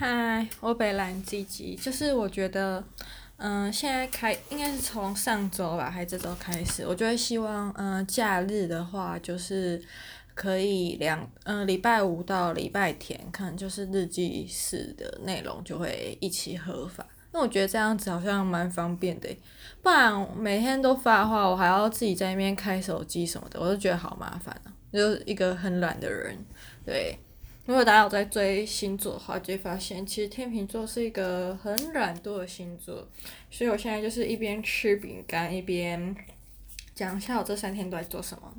[0.00, 2.82] 嗨，我北兰吉吉，就是我觉得，
[3.36, 9.78] 嗯、现在开应该是从上周吧，还是这周开始，我就会希望，嗯、假日的话就是
[10.34, 17.06] 可以两，嗯、礼拜五到礼拜天，可能就是日记式的内容就会一起合法。
[17.32, 19.28] 那我觉得这样子好像蛮方便的，
[19.82, 26.38] 不然每天都发的话，我还要自己在那边开手机什么的，我就觉得好麻烦啊，就是一个很懒的人，
[26.86, 27.18] 对。
[27.66, 33.06] 如果大家有在追星座的话，就会发现其实天秤座是一个很懒惰的星座，
[33.50, 36.16] 所以我现在就是一边吃饼干一边
[36.94, 38.52] 讲一下我这三天都在做什么。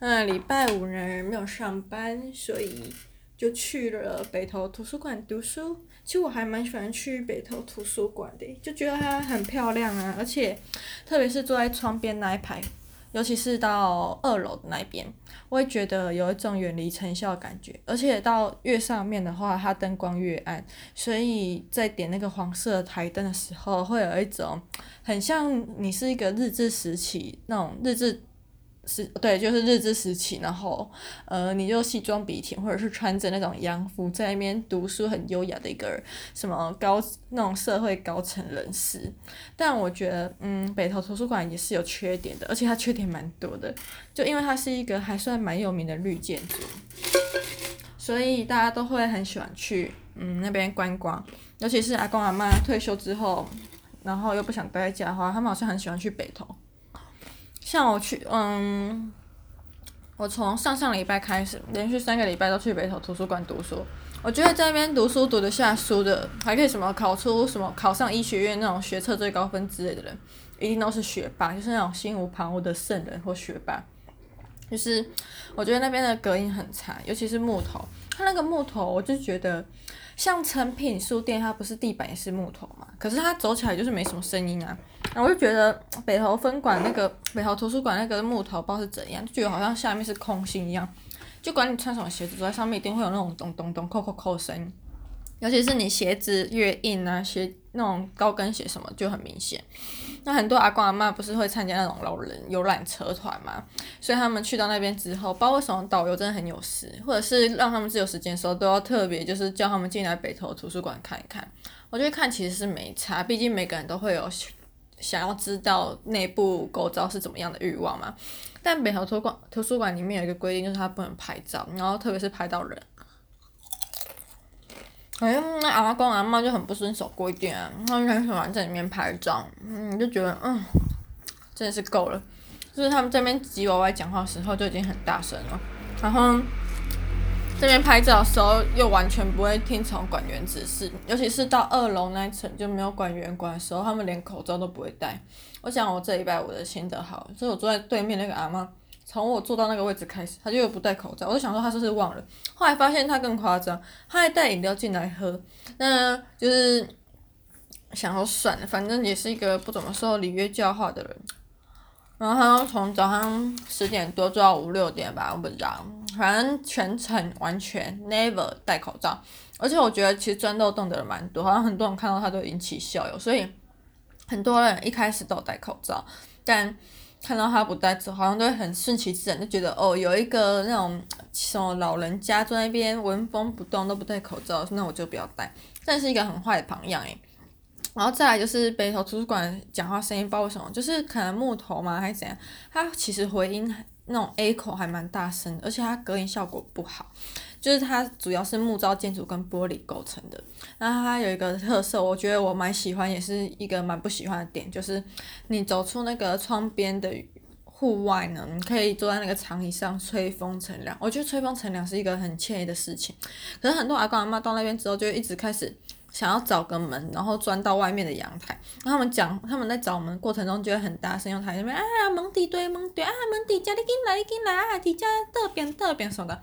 [0.00, 2.92] 那礼拜五呢，没有上班，所以
[3.36, 5.84] 就去了北投图书馆读书。
[6.04, 10.58] 其实我还蛮喜欢去北投图书馆的，就觉得它很漂亮啊，而且
[11.04, 12.60] 特别是坐在窗边那一排。
[13.12, 15.06] 尤其是到二楼那边，
[15.48, 24.60] 我会觉得有一种远离尘嚣的感觉，而且到越上面的话，它灯光越暗，所以在点那个黄色台灯的时候，会有一种
[25.02, 28.22] 很像你是一个日治时期那种日治。
[28.90, 30.90] 是，对，就是日治时期，然后，
[31.26, 36.02] 呃，你就西装笔挺，或者是穿着那种洋服，在那边读书，很优雅的一个，
[36.34, 39.12] 什么高那种社会高层人士。
[39.54, 43.74] 但我觉得，嗯，北投图书馆也是有缺点的，而且它缺点蛮多的，
[44.14, 46.56] 就因为它是一个还算蛮有名的绿建筑，
[47.98, 51.22] 所以大家都会很喜欢去，嗯，那边观光，
[51.58, 53.46] 尤其是阿公阿嬷退休之后，
[54.02, 56.46] 然后又不想待在家的话，他们好像很喜欢去北投。
[57.70, 59.12] 像我去，嗯，
[60.16, 63.84] 我从上上礼拜开始，连续三个礼拜都去北投图书馆读书。
[64.22, 70.16] 我觉得在那边读书读得下书的，还可以什么考出什么考上医学院那种学测最高分之类的人，
[70.58, 73.84] 一定都是学霸，就是那种心无旁骛的圣人或学霸。
[74.70, 75.04] 就是
[75.54, 77.86] 我觉得那边的隔音很差，尤其是木头，
[78.16, 79.62] 它那个木头，我就觉得。
[80.18, 82.88] 像成品书店，它不是地板也是木头嘛？
[82.98, 84.76] 可是它走起来就是没什么声音啊。
[85.14, 85.72] 然后我就觉得
[86.04, 90.86] 北投分馆那个北投图书馆那个木头不知道是怎样，就觉得好像下面是空心一样。
[91.40, 94.72] 就管你穿什么鞋子，走在上面一定会有那种咚咚咚、扣扣扣声音。
[95.38, 99.62] 尤其是你鞋子越硬啊，鞋那种高跟鞋什么就很明显。
[100.24, 103.62] 那很多阿公阿嬷不是会参加那种老人游览车团嘛？
[104.00, 111.48] 所以他们去到那边之后，不知道为什么导游真的很有事，或者是让他们自由时间的时候都要特别就是叫他们进来北投图书馆看一看。
[111.88, 114.28] 我觉得看其实是没差，毕竟每个人都会有
[114.98, 118.14] 想要知道内部构造是怎么样的欲望嘛。
[118.62, 122.78] 但北投图馆图书馆里面有一个规定，就是它不能拍照，然后特别是拍到人。
[125.20, 130.64] 哎，那阿公阿嬷就很不遵守规定啊，他们很喜欢在里面拍照，嗯，就觉得嗯，
[131.54, 132.22] 真的是够了。
[132.72, 135.60] 就是他们这边叽歪歪讲话的时候就已经很大声了，
[136.00, 136.38] 然后
[137.60, 145.20] 这边拍照的时候又完全不会听从馆员指示，尤其是到二楼那一层就没有馆员管的时候，他们连口罩都不会戴。
[145.62, 148.64] 我想我这礼拜我的心得好，所以我坐在对面那个阿嬷。
[149.10, 152.22] 从我坐到那个位置开始，他就又不戴口罩，我就想说他是不是忘了。
[152.54, 155.40] 后来发现他更夸张，他还带饮料进来喝。
[155.78, 156.86] 那就是
[157.94, 161.16] 想说算了，反正也是一个不怎么受礼乐教化的人。
[162.18, 165.82] 然后他从早上十点多坐到五六点吧，我不知道。
[166.18, 169.18] 反正全程完全 never 戴口罩，
[169.56, 173.50] 而且我觉得其实钻漏洞的人蛮多，好像很多人看到他都引起笑容，所以
[174.26, 176.04] 很多人一开始都戴口罩，
[176.44, 176.76] 但。
[177.22, 181.00] 看到他不戴之后，好像都会很顺其自然，就觉得哦，有一个那种
[181.32, 185.52] 什么老人家坐在那边纹风不动都不戴口罩，那我就不要戴，
[185.84, 187.18] 这是一个很坏的榜样诶。
[187.94, 192.36] 然后再来就是北投图书馆讲话声音不知道为什么，就是可能木头嘛还是怎样，
[192.72, 193.74] 它其实回音
[194.06, 197.10] 那种 echo 还蛮大声，而且它隔音效果不好。
[197.60, 200.42] 就是它主要是木造建筑跟玻璃构成的，
[200.78, 205.02] 然后它有一个特色，我觉得我蛮喜欢，也是一个蛮不喜欢的点，就是
[205.48, 207.12] 你走出那个窗边的
[207.64, 210.96] 户外呢，你可以坐在那个长椅上吹风乘凉。
[211.00, 213.14] 我觉得吹风乘凉是一个很惬意的事情，
[213.60, 215.72] 可是很多阿公阿妈到那边之后，就一直开始
[216.12, 218.60] 想要找个门，然后钻到外面的阳台。
[218.84, 221.82] 然后他们讲他们在找门过程中，就会很大声用台那边啊，
[222.14, 226.42] 门底对门对啊，门底家你进来你进来啊，底下这边这边什么的。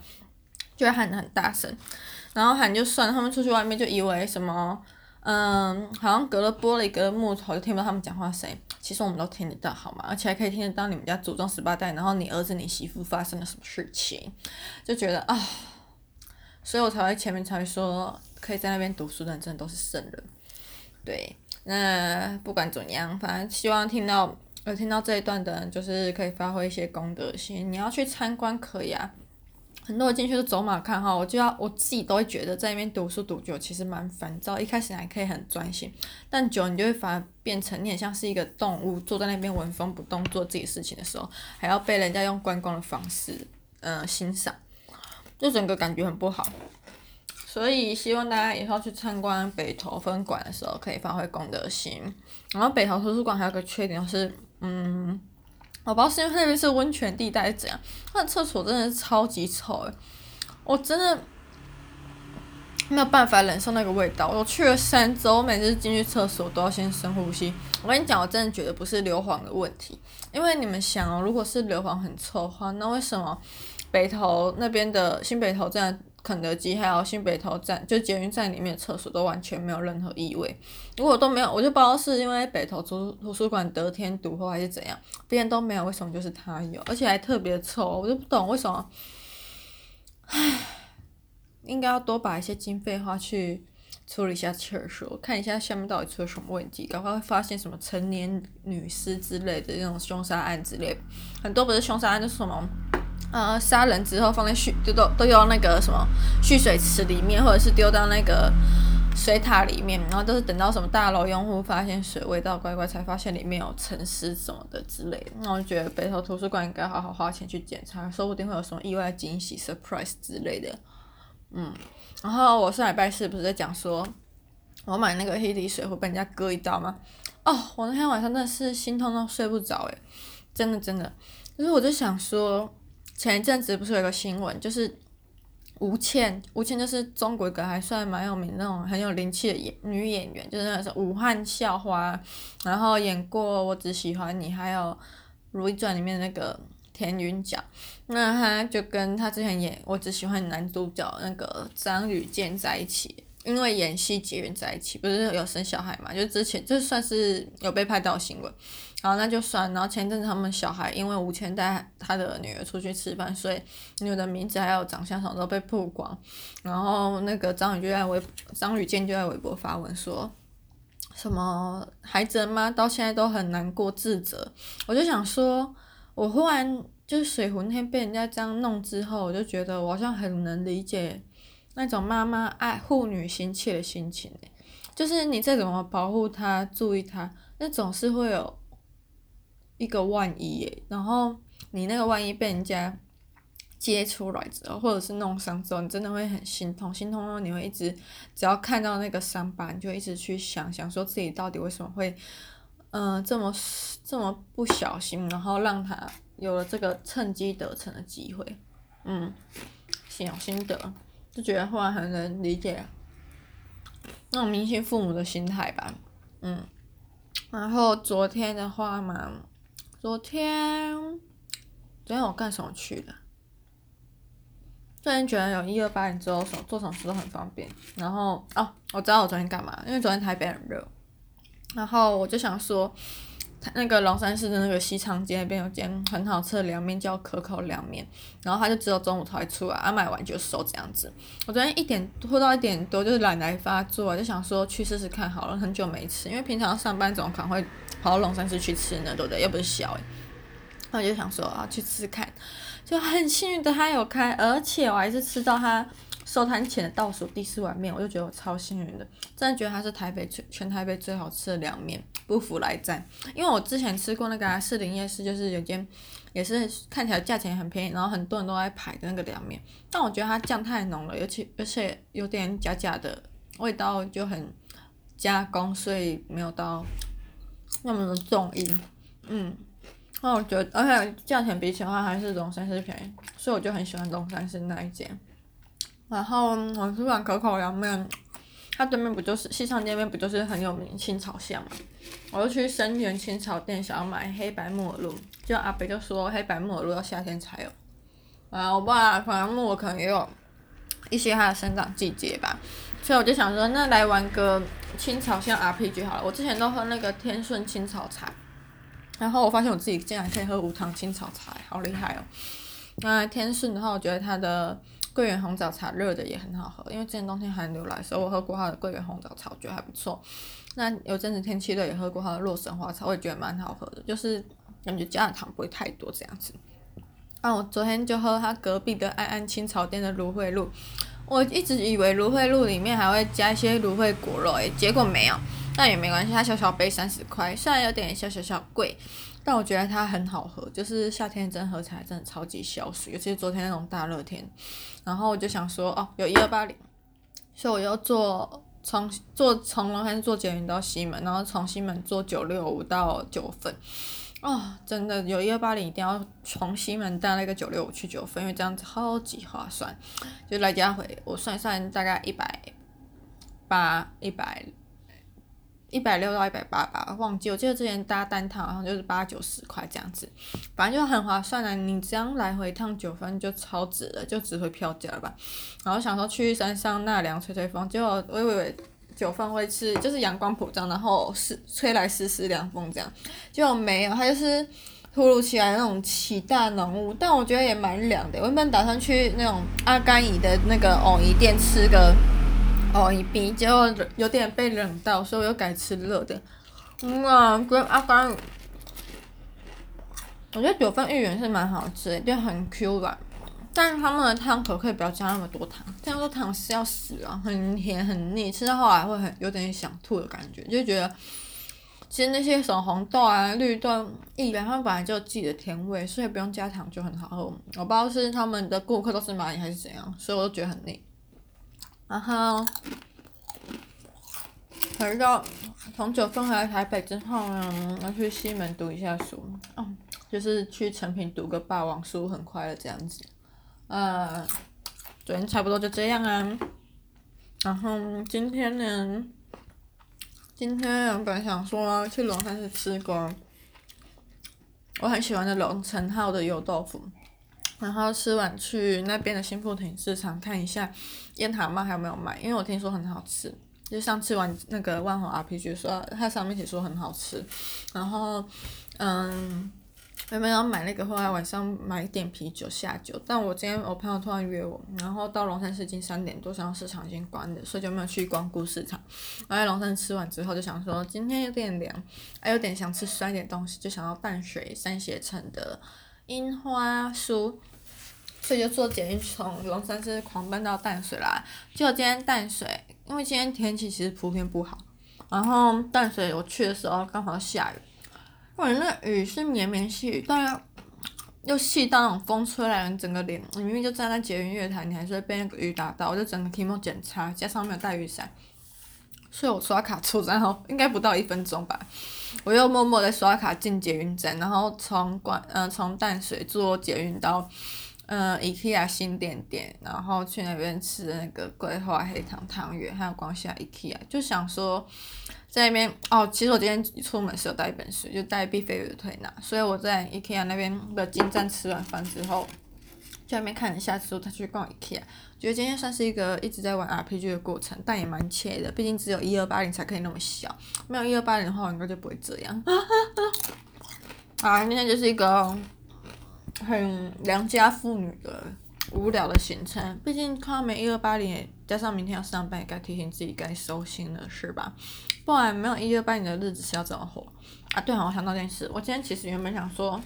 [0.76, 1.74] 就会喊得很大声，
[2.34, 4.80] 然后喊就算，他们出去外面就以为什么，
[5.20, 8.48] 嗯，好像隔了玻璃、隔了木头就听不到他们讲话声。
[8.80, 10.04] 其实我们都听得到，好吗？
[10.08, 14.32] 而且还可以听得到你们家祖宗十八代，然后你儿子、你媳妇发生了什么事情，
[14.84, 15.36] 就觉得啊，
[16.62, 20.24] 所以我才会前面才会说，可以在那边读书的人真的都是圣人。
[21.04, 21.34] 对，
[21.64, 27.72] 那不管怎样，反正希望听到有听到这一段的人，就是可以发挥一些公德心。
[27.72, 29.10] 你要去参观可以啊。
[29.86, 34.58] 很多人进去都走马看花，我就要我自己都会觉得在那边读书读久，其实蛮烦躁。
[34.58, 35.92] 一开始还可以很专心，
[36.28, 43.46] 但久你就会反而变成你很像是一个动物，坐在那边纹风不动，做自己事情的时候，还要被人家用观光的方式，
[43.78, 44.52] 呃，欣赏，
[45.38, 46.50] 就整个感觉很不好。
[47.46, 52.02] 所以希望大家以后去参观北投分馆的时候，可以发挥公德心。
[52.52, 55.20] 然后北投图书馆还有个缺点是，嗯。
[55.86, 57.78] 我不知道是因为那边是温泉地带还是怎样，
[58.12, 59.92] 那厕所真的是超级臭诶，
[60.64, 61.18] 我真的
[62.88, 64.28] 没有办法忍受那个味道。
[64.28, 67.54] 我去了三周，每次进去厕所都要先深呼吸。
[67.82, 69.98] 我跟你讲，我真的觉得不是硫磺的问题，
[70.32, 73.38] 因为你们想哦，如果是硫磺很臭的话，那为什么
[73.90, 75.98] 北投那边的新北投站？
[76.26, 80.58] 肯德基还有新北投站，就捷运站里面的厕所都完全没有任何异味。
[80.96, 88.90] 如果都没有，我就不知道是因为北投图图书馆得天独厚还是怎样，别人都没有，为什么就是他有，而且还特别臭，我就不懂为什么。
[90.26, 90.58] 唉，
[91.62, 93.64] 应该要多把一些经费花去
[94.04, 100.98] 处理一下厕所，看一下下面到底出了什么问题，赶快会发现什么成年女尸之类的那种凶杀案之类，
[101.40, 102.68] 很多不是凶杀案就是什么。
[103.36, 106.08] 呃，杀人之后放在蓄，就都都丢到那个什么
[106.42, 108.50] 蓄水池里面，或者是丢到那个
[109.14, 115.32] 水塔里面，然后都是等到什么大楼用户发现水味道怪怪，才发现里面有沉尸什么的之类的。
[115.40, 120.74] 那我觉得北投图书馆应该好好花钱去检查，说不定会有什么意外惊喜、surprise 之类的。
[121.50, 121.70] 嗯，
[122.22, 124.08] 然后我上礼拜四不是在讲说，
[124.86, 126.96] 我买那个黑底水壶被人家割一刀吗？
[127.44, 129.98] 哦，我那天晚上真的是心痛到睡不着诶，
[130.54, 131.12] 真的真的，
[131.58, 132.72] 就是我就想说。
[133.16, 134.94] 前一阵子不是有个新闻，就是
[135.78, 142.18] 吴倩，吴倩就是中国一个还算蛮有名那种很有灵气的演女演员，就是那种武汉校花，
[142.64, 144.80] 然后演过《我只喜欢你》，还有
[145.52, 146.58] 《如懿传》里面那个
[146.92, 147.62] 田云角，
[148.06, 153.14] 那她就跟她之前演《我只喜欢你》男主角那个张雨健在一起。
[153.44, 156.12] 因为演戏结缘在一起，不是有生小孩嘛？
[156.12, 158.52] 就之前就算是有被拍到新闻，
[159.02, 159.72] 然后那就算。
[159.72, 163.60] 然后前阵子他们小孩因为吴倩带他的女儿出去吃饭，所以
[164.00, 166.16] 女儿的名字还有长相什么都被曝光。
[166.62, 168.20] 然后那个张宇就在微
[168.54, 170.30] 张宇健就在微博发文说，
[171.14, 174.52] 什么孩子妈到现在都很难过自责。
[174.86, 175.74] 我就想说，
[176.14, 181.22] 我忽然就是水壶那天被人家这样弄之后，我就觉得我好像很能理解。
[181.78, 184.32] 那种妈妈爱护女心切的心情，
[184.94, 188.58] 就是你再怎么保护她、注意她，那总是会有
[189.78, 190.82] 一个万一耶。
[190.88, 191.36] 然后
[191.70, 192.96] 你那个万一被人家
[193.78, 196.92] 揭出来之后，或者是弄伤之后，你真的会很心痛。
[196.92, 197.90] 心痛后，你会一直
[198.34, 202.16] 只要看到那个伤疤，你就一直去想想说自己到底为什么会，
[202.90, 203.54] 嗯、这么
[204.04, 208.56] 这么不小心，然后让他有了这个趁机得逞的机会。
[209.04, 209.32] 嗯，
[210.08, 210.92] 心有心得。
[211.32, 212.82] 就觉得话很能理解
[214.30, 215.92] 那种明星父母的心态吧，
[216.40, 216.64] 嗯，
[217.50, 219.30] 然后昨天的话嘛，
[220.06, 220.96] 昨天，
[222.04, 223.14] 昨天我干什么去了？
[225.02, 227.68] 昨天觉得有一二八零之后，什做什么事都很方便。
[227.96, 230.86] 然后哦，我知道我昨天干嘛，因为昨天台北很热，
[231.74, 232.94] 然后我就想说。
[233.74, 238.06] 那个龙山寺的那个西长街那边有间很好吃的凉面，叫可口凉面，
[238.42, 241.12] 然后他就只有中午才出来，啊买完就收这样子。
[241.46, 247.64] 我昨天一点拖到一点多，就是懒来发作，就想说去试试看好了，很久没吃，因为平常上班总可能会
[248.02, 249.42] 跑到龙山寺去吃呢，对不对？
[249.42, 250.00] 又不是小诶，
[250.90, 252.26] 那我就想说啊去吃吃看，
[252.84, 255.86] 就很幸运的他有开，而且我还是吃到他。
[256.26, 259.06] 收摊前的倒数第四碗面，我就觉得我超幸运的，
[259.36, 263.08] 真的觉得它是台北全全台北最好吃的凉面，不服来战。
[263.32, 265.86] 因为我之前吃过那个士林夜市，就是有间
[266.32, 273.22] 也是看起来价钱很便宜，然后很多人都在排的那个凉面，但我觉得它酱太浓了，尤其而且有点假假的
[273.58, 274.52] 味道，就很
[275.16, 276.84] 加工，所以没有到
[277.84, 278.80] 那么的重音。
[279.28, 279.56] 嗯，
[280.22, 285.08] 那我觉得而且价钱比起的话，还是龙山寺便宜，所以我就很喜欢龙山寺那一间。
[286.08, 288.08] 然后我吃完可口凉面，
[288.76, 291.70] 它对面不就是西昌街边不就是很有名青草巷嘛？
[292.30, 297.68] 我就去生源青草店想要买黑白木耳露，就阿北就说黑白木耳露要夏天才有。
[298.50, 300.28] 啊，我不知道反正木耳可能也有
[301.10, 302.56] 一些它的生长季节吧，
[303.02, 304.62] 所以我就想说，那来玩个
[304.96, 306.22] 青草巷 RPG 好了。
[306.24, 308.32] 我之前都喝那个天顺青草茶，
[309.18, 312.22] 然后我发现我自己竟然可以喝无糖青草茶，好厉害哦！
[312.98, 314.80] 那天顺的话，我觉得它的。
[315.16, 320.20] 桂圆红枣茶热的也很好喝，因为之前冬天寒流来的时候，我喝过它的桂圆红枣茶，我觉得还不错。
[320.74, 324.44] 那有阵子天气热也喝过它的洛神花茶，我也觉得蛮好喝的，就是
[324.84, 326.52] 感觉加的糖不会太多这样子。
[327.40, 330.68] 啊，我昨天就喝他隔壁的安安青草店的芦荟露，
[331.24, 335.34] 我一直以为芦荟露里面还会加一些芦荟果肉，诶，结果没有，
[335.78, 338.94] 那也没关系，它小小杯三十块，虽然有点小小小贵，
[339.46, 344.44] 但我觉得它很好喝，就是夏天真喝起来真的超级消暑，尤其是昨天那种大热天，
[345.04, 346.76] 然后我就想说，哦，有一二八零，
[347.54, 353.72] 所以我又坐从坐从龙山坐捷运到西门，然后从西门坐九六五到九份。
[354.42, 359.96] 哦，真的有一二八零，一定要从西门搭那个九六五去九份，因为这样子超级划算。
[360.50, 362.60] 就来家回，我算一算，大概一百
[363.68, 364.64] 八、一百
[365.96, 367.50] 一百六到一百八吧，忘记。
[367.50, 370.28] 我记得之前搭单趟好像就是八九十块这样子，
[370.76, 371.74] 反正就很划算的。
[371.74, 375.34] 你这样来回一趟九分就超值了，就值回票价了吧。
[375.84, 378.76] 然后想说去山上纳凉吹吹风，结果我以为。
[379.16, 383.10] 九分会是就是阳光普照，然后是吹来丝丝凉风这样，
[383.50, 384.68] 就没有，它就是
[385.14, 388.38] 突如其来那种起大浓雾，但我觉得也蛮凉的。
[388.38, 392.14] 我原本打算去那种阿甘姨的那个藕姨店吃个
[392.96, 396.40] 藕姨饼，结果有点被冷到，所以我又改吃热的。
[397.02, 398.34] 嗯啊，跟阿甘，
[400.54, 403.16] 我觉得九份芋圆是蛮好吃的，就很 Q 软。
[403.74, 405.84] 但是他们的汤可不可以不要加那么多糖？
[406.02, 411.14] 这样说糖是要死啊，很甜很腻，吃到后来会很有点想吐的感觉，就觉得
[412.08, 413.90] 其实那些什么红豆啊、绿豆、
[414.36, 417.44] 薏仁，他们本来就有自己的甜味，所以不用加糖就很好喝。
[417.44, 420.98] 我不知道是他们的顾客都是蚂蚁还是怎样，所以我都觉得很腻。
[422.08, 422.64] 然后
[424.98, 425.44] 回到
[425.94, 429.42] 从九份回来台北之后呢，要去西门读一下书，
[429.76, 429.96] 嗯，
[430.30, 433.24] 就是去诚品读个霸王书，很快的这样子。
[433.88, 434.46] 呃，
[435.24, 436.58] 昨天差不多就这样啊。
[437.62, 439.24] 然后今天呢，
[440.54, 443.28] 今天我本来想说去龙山寺吃个
[445.00, 447.02] 我很喜欢的龙成浩的油豆腐，
[447.78, 450.90] 然后吃完去那边的新富町市场看一下
[451.36, 453.54] 腌蛤蟆还有没有卖，因为我听说很好吃。
[453.88, 457.44] 就上次玩那个万华 RPG 说它上面写说很好吃，
[457.92, 458.44] 然后
[458.98, 459.72] 嗯。
[460.30, 463.20] 原本要买那个，后来晚上买点啤酒下酒。
[463.24, 469.00] 但我今天我朋友突然约我，然后到龙山市已经三点多，想市场已经关了，所以就没有去光顾市场。
[469.46, 472.02] 然后在龙山吃完之后，就想说今天有点凉，
[472.40, 475.78] 还有点想吃酸一点东西，就想要淡水三协城的
[476.26, 477.60] 樱花书，
[478.40, 481.44] 所以就坐捷运从龙山寺狂奔到淡水啦。
[481.74, 482.68] 结果今天淡水，
[483.06, 484.76] 因为今天天气其实普遍不好，
[485.30, 487.76] 然后淡水我去的时候刚好下雨。
[488.56, 490.60] 我，那雨是绵绵细雨，但又
[491.44, 496.10] 又细到那种风吹来，整个脸，你明明就站在捷运月台，你还是会被那个雨打到。
[496.10, 498.28] 我就整个题目检查，加上没有带雨伞，
[499.30, 501.78] 所以我刷卡出站后应该不到一分钟吧，
[502.44, 507.48] 我又默默的刷卡进捷运站，然后从关呃从淡水坐捷运到
[508.06, 514.86] 呃 IKEA 新店店，然后去那边吃那个桂花黑糖汤圆，还有逛下 IKEA，就想说。
[515.48, 522.46] 在那边哦，其实我今天出门是有带一本书，就带毕飞宇的推拿，所以我在 IKEA 那边的金站吃完饭之后，
[523.26, 525.00] 在那边看一下书，他去逛 IKEA，
[525.38, 532.62] 觉得今天算是一个一直在玩 RPG 的过程，但也蛮惬意的，毕竟只有一二八零才可以那么小，没有一二八零的话，我应该就不会这样。
[534.42, 535.56] 啊，今天就是一个
[536.64, 538.44] 很良家妇女的
[538.92, 544.72] 无聊的行程，毕竟看到没一二八零，加上明天要上班，也该提醒自己该收心了，是吧？
[545.24, 547.26] 不然没有一二八零的日子是要怎么活
[547.74, 547.80] 啊？
[547.80, 550.00] 对啊，我想到件事，我今天其实原本想说，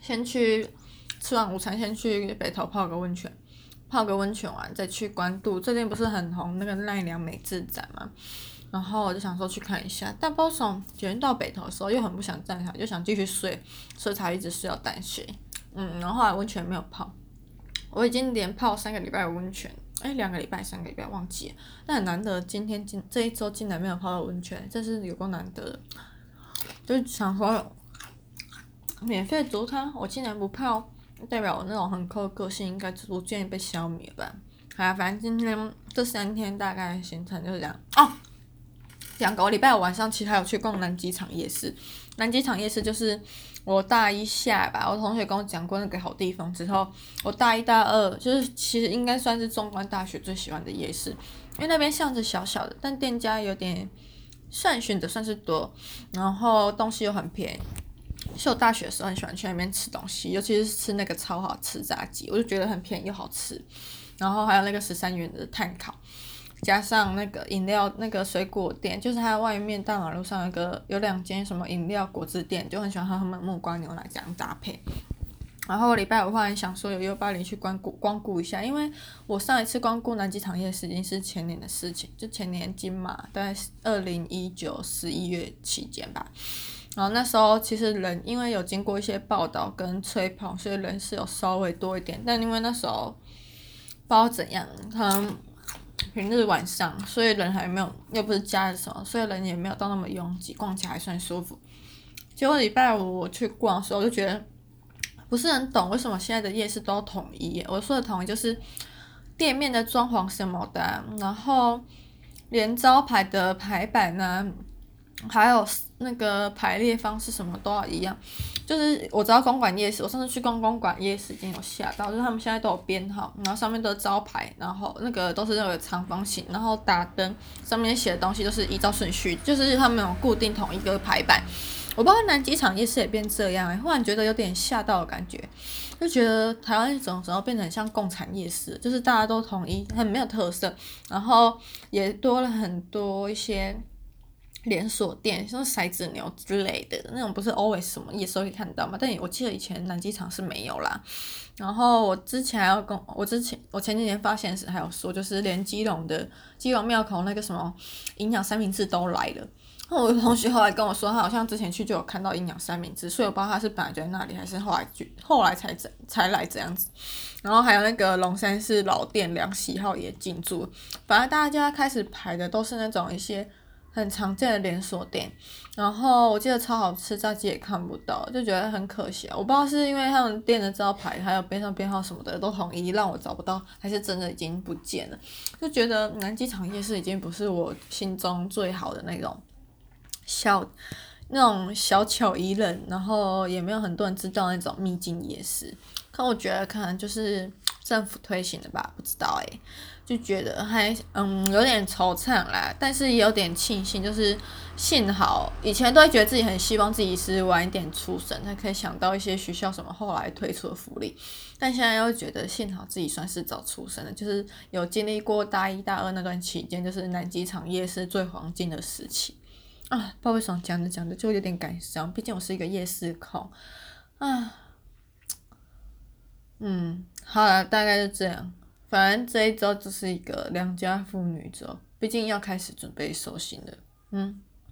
[0.00, 0.66] 先去
[1.20, 3.30] 吃完午餐，先去北投泡个温泉，
[3.88, 5.60] 泡个温泉完再去关渡。
[5.60, 8.10] 最近不是很红那个奈良美智展嘛？
[8.72, 13.62] 然后我就想说去看一下，但不知道从捷运到北投的时候又很不想站下，就想继续睡，
[13.96, 15.26] 所以才一直睡到淡水。
[15.74, 17.12] 嗯，然后后来温泉没有泡，
[17.90, 19.70] 我已经连泡三个礼拜的温泉。
[20.02, 25.80] 哎，两个礼拜、三个礼拜忘记了，但很难得，今天今这一周竟然没有泡到温泉，这是有够难得的。
[26.86, 27.70] 就想说，
[29.02, 30.90] 免费足汤，我竟然不泡，
[31.26, 34.34] 代表我那种很抠的个性应该逐渐被消灭了吧？
[34.76, 37.80] 好啊，反正今天这三天大概行程就是这样。
[37.96, 38.12] 哦，
[39.18, 41.74] 两个礼拜我晚上其实还有去逛南机场夜市，
[42.16, 43.20] 南机场夜市就是。
[43.62, 46.90] 我大一下吧，我同学跟我讲过那个好地方之后，
[47.22, 53.88] 我大一大二就是其实应该算是中关大学最喜欢的夜市，因为那边巷子小小的，但店家有点
[54.48, 55.70] 算选择算是多，
[56.12, 57.58] 然后东西又很便宜。
[58.40, 63.62] 是我大学的时候很喜欢去那边吃东西，尤其是吃那个超好吃炸鸡，我就觉得很便宜又好吃，
[64.18, 65.94] 然后还有那个十三元的炭烤。
[66.62, 74.78] 加上那个饮料，那个水果店，就是它外面大马路上有个有两间什么饮料果汁店，就很喜欢喝他们木瓜牛奶这样搭配。
[75.66, 78.92] 然后礼拜五忽然想说有幺八零去光顾光顾一下，因为
[79.26, 86.30] 我上一次光顾南机场夜市已经是前年的事情，就前年金马大概是二零一九十一月期间吧。
[86.96, 92.20] 然后那时候其实人因为有经过一些报道跟吹捧，所以人是有稍微多一点。
[92.26, 93.16] 但因为那时候
[94.08, 95.36] 不知道怎样，可能
[96.12, 101.56] 平日晚上，所以人还没有，又不是假日什么，所以人也没有到那么拥挤，逛起来还算舒服。
[102.34, 104.44] 结果礼拜五我去逛的时候，我就觉得
[105.28, 107.64] 不是很懂为什么现在的夜市都统一。
[107.68, 108.58] 我说的统一就是
[109.36, 111.80] 店面的装潢什么的，然后
[112.48, 114.44] 连招牌的排版呢，
[115.28, 115.64] 还有
[116.00, 118.16] 那个排列方式什么都要一样。
[118.66, 131.42] 就是我知道公馆夜市，我上次去逛公馆夜市已经有吓到，就是他们现在都有编号，然后上面都招牌，然后那个都是那个长方形，然后打灯上面写的东西都是依照顺序，就是他们有固定同一个排版。
[131.96, 135.42] 我不知道南机场夜市也变这样哎、忽然觉得有点吓到的感觉，
[136.00, 140.72] 就觉得台湾什么时候变成像共产夜市，就是大家都统一，很没有特色，
[141.08, 141.58] 然后
[141.90, 143.76] 也多了很多一些。
[144.64, 148.98] 连锁店像骰子牛之类的那种，不是 always 什么夜市都可以看到嘛？
[149.00, 151.02] 但我记得以前南机场是没有啦。
[151.56, 157.72] 然后我之前还要跟我之前我前几年发现时还有说，就是连基隆的基隆庙口那个什么
[158.16, 159.46] 营养三明治都来了。
[159.90, 165.74] 那我同学后来跟我说，他好像之前去就有看到营养三明治，所以我不知道他是本来就在那里，还是后来就后来才
[166.06, 166.88] 才来这样子。
[167.42, 170.70] 然后还有那个龙山寺老店梁喜号也进驻，
[171.06, 173.48] 反正大家开始排的都是那种一些。
[173.92, 175.30] 很常见的连锁店，
[175.76, 179.36] 然后我记得超好吃，炸鸡也看不到，就觉得很可惜啊。
[179.36, 185.18] 我不知道是因为他们店的招牌还有边上编号什么的都统一，让我找不到，还是真的已经不见了。
[185.60, 189.36] 就觉得南机场夜市已经不是我心中最好的那种
[190.24, 190.64] 小
[191.28, 195.76] 那种小巧宜人，然后也没有很多人知道那种秘境夜市。
[196.12, 197.50] 可我觉得可能就是
[197.82, 199.60] 政府推行的吧，不知道诶。
[200.10, 204.36] 就觉得还嗯有点惆怅啦，但是也有点庆幸，就是
[204.76, 211.16] 幸好以前都会觉得自己很希望自己是晚一点出生，才可以想到一些学校什么后来推出的福利，
[211.60, 219.38] 但现在又觉得幸好自己算是早出生的，就是有经历过大一大二那段期间，就是南机场夜市最黄金的时期。
[219.90, 223.48] 啊，不知道为什么讲着讲着就有点感伤，毕竟我是一个夜市控。
[224.18, 224.56] 啊，
[226.58, 228.52] 嗯，好了，大概就这样。
[228.90, 233.72] 反正这一周就是一个良家妇女周，毕竟要开始准备收心了。
[234.10, 234.42] 嗯。